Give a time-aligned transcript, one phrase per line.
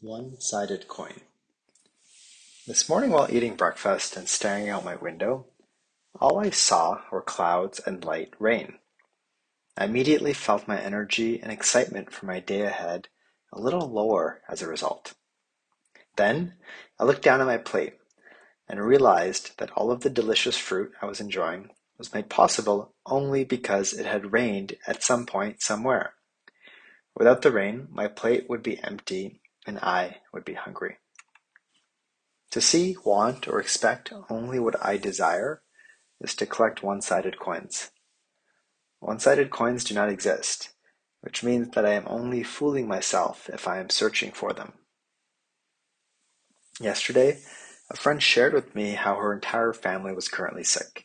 [0.00, 1.22] One-sided coin.
[2.68, 5.46] This morning while eating breakfast and staring out my window,
[6.20, 8.78] all I saw were clouds and light rain.
[9.76, 13.08] I immediately felt my energy and excitement for my day ahead
[13.52, 15.14] a little lower as a result.
[16.14, 16.54] Then
[17.00, 17.94] I looked down at my plate
[18.68, 23.42] and realized that all of the delicious fruit I was enjoying was made possible only
[23.42, 26.14] because it had rained at some point somewhere.
[27.16, 30.96] Without the rain, my plate would be empty and I would be hungry.
[32.52, 35.62] To see, want, or expect only what I desire
[36.22, 37.90] is to collect one-sided coins.
[39.00, 40.70] One-sided coins do not exist,
[41.20, 44.72] which means that I am only fooling myself if I am searching for them.
[46.80, 47.38] Yesterday,
[47.90, 51.04] a friend shared with me how her entire family was currently sick,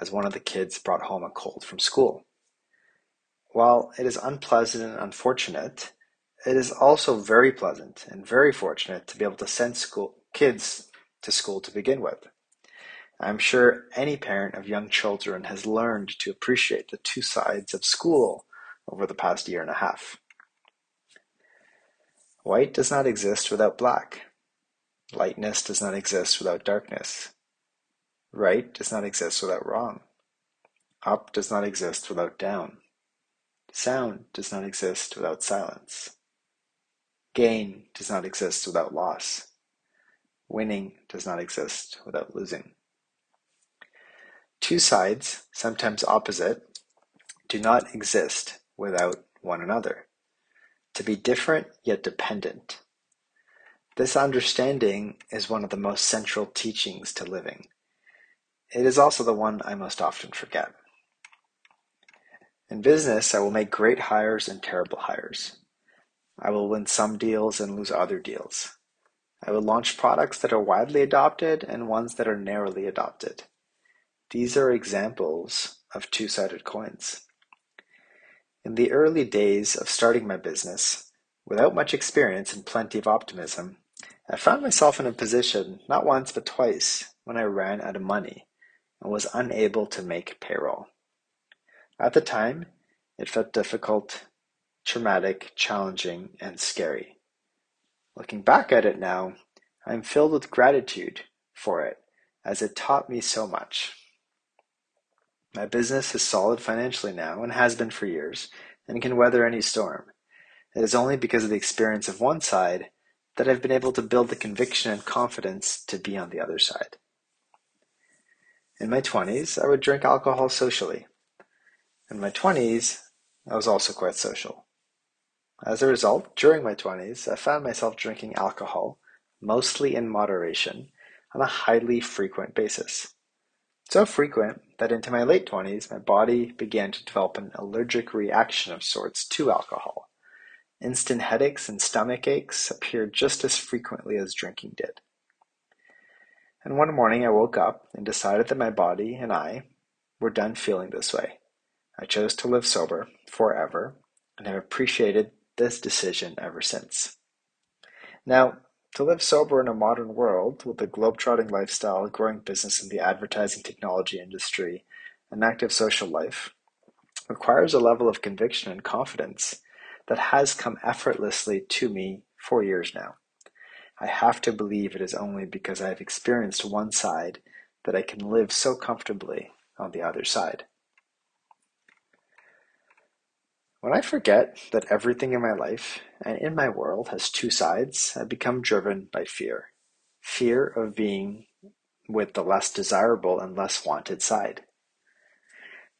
[0.00, 2.24] as one of the kids brought home a cold from school.
[3.50, 5.92] While it is unpleasant and unfortunate,
[6.46, 10.88] it is also very pleasant and very fortunate to be able to send school kids
[11.22, 12.28] to school to begin with.
[13.20, 17.84] I'm sure any parent of young children has learned to appreciate the two sides of
[17.84, 18.46] school
[18.86, 20.18] over the past year and a half.
[22.44, 24.22] White does not exist without black.
[25.12, 27.30] Lightness does not exist without darkness.
[28.32, 30.00] Right does not exist without wrong.
[31.04, 32.78] Up does not exist without down.
[33.72, 36.17] Sound does not exist without silence.
[37.38, 39.46] Gain does not exist without loss.
[40.48, 42.72] Winning does not exist without losing.
[44.60, 46.62] Two sides, sometimes opposite,
[47.48, 50.08] do not exist without one another.
[50.94, 52.80] To be different yet dependent.
[53.94, 57.68] This understanding is one of the most central teachings to living.
[58.74, 60.72] It is also the one I most often forget.
[62.68, 65.58] In business, I will make great hires and terrible hires.
[66.40, 68.76] I will win some deals and lose other deals.
[69.44, 73.44] I will launch products that are widely adopted and ones that are narrowly adopted.
[74.30, 77.22] These are examples of two-sided coins.
[78.64, 81.10] In the early days of starting my business,
[81.46, 83.78] without much experience and plenty of optimism,
[84.30, 88.02] I found myself in a position, not once but twice, when I ran out of
[88.02, 88.46] money
[89.00, 90.88] and was unable to make payroll.
[91.98, 92.66] At the time,
[93.18, 94.24] it felt difficult
[94.88, 97.18] traumatic, challenging, and scary.
[98.16, 99.34] Looking back at it now,
[99.86, 101.20] I am filled with gratitude
[101.52, 101.98] for it
[102.42, 103.92] as it taught me so much.
[105.54, 108.48] My business is solid financially now and has been for years
[108.88, 110.06] and can weather any storm.
[110.74, 112.88] It is only because of the experience of one side
[113.36, 116.58] that I've been able to build the conviction and confidence to be on the other
[116.58, 116.96] side.
[118.80, 121.06] In my 20s, I would drink alcohol socially.
[122.10, 123.00] In my 20s,
[123.50, 124.64] I was also quite social.
[125.64, 128.98] As a result, during my twenties, I found myself drinking alcohol,
[129.40, 130.90] mostly in moderation,
[131.34, 133.14] on a highly frequent basis.
[133.90, 138.72] So frequent that into my late twenties, my body began to develop an allergic reaction
[138.72, 140.08] of sorts to alcohol.
[140.80, 145.00] Instant headaches and stomach aches appeared just as frequently as drinking did.
[146.64, 149.64] And one morning I woke up and decided that my body and I
[150.20, 151.38] were done feeling this way.
[151.98, 153.96] I chose to live sober forever
[154.36, 157.16] and have appreciated this decision ever since.
[158.24, 158.58] Now,
[158.94, 163.00] to live sober in a modern world with a globe-trotting lifestyle, growing business in the
[163.00, 164.86] advertising technology industry,
[165.30, 166.54] and active social life
[167.28, 169.60] requires a level of conviction and confidence
[170.08, 173.14] that has come effortlessly to me for years now.
[174.00, 177.40] I have to believe it is only because I have experienced one side
[177.84, 180.64] that I can live so comfortably on the other side.
[183.80, 188.16] When I forget that everything in my life and in my world has two sides,
[188.20, 189.66] I become driven by fear.
[190.20, 191.46] Fear of being
[192.08, 194.62] with the less desirable and less wanted side.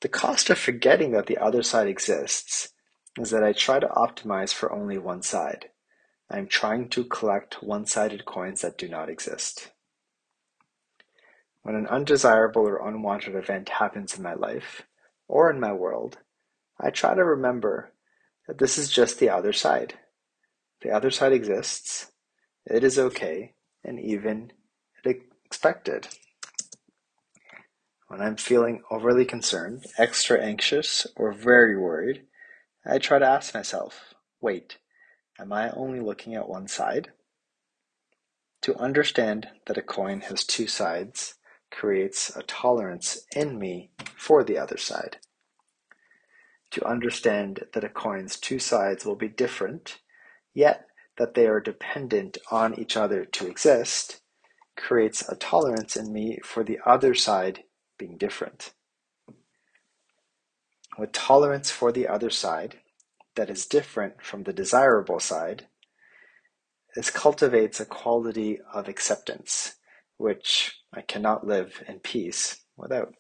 [0.00, 2.72] The cost of forgetting that the other side exists
[3.16, 5.70] is that I try to optimize for only one side.
[6.30, 9.70] I am trying to collect one-sided coins that do not exist.
[11.62, 14.82] When an undesirable or unwanted event happens in my life,
[15.26, 16.19] or in my world,
[16.80, 17.92] I try to remember
[18.46, 19.94] that this is just the other side.
[20.82, 22.12] The other side exists,
[22.66, 24.52] it is okay, and even
[25.04, 26.08] expected.
[28.06, 32.26] When I'm feeling overly concerned, extra anxious, or very worried,
[32.86, 34.78] I try to ask myself, wait,
[35.38, 37.10] am I only looking at one side?
[38.62, 41.34] To understand that a coin has two sides
[41.70, 45.19] creates a tolerance in me for the other side
[46.70, 49.99] to understand that a coin's two sides will be different,
[50.55, 50.87] yet
[51.17, 54.20] that they are dependent on each other to exist
[54.76, 57.65] creates a tolerance in me for the other side
[57.99, 58.73] being different.
[60.99, 62.79] With tolerance for the other side
[63.35, 65.67] that is different from the desirable side,
[66.94, 69.76] this cultivates a quality of acceptance,
[70.17, 73.15] which I cannot live in peace without.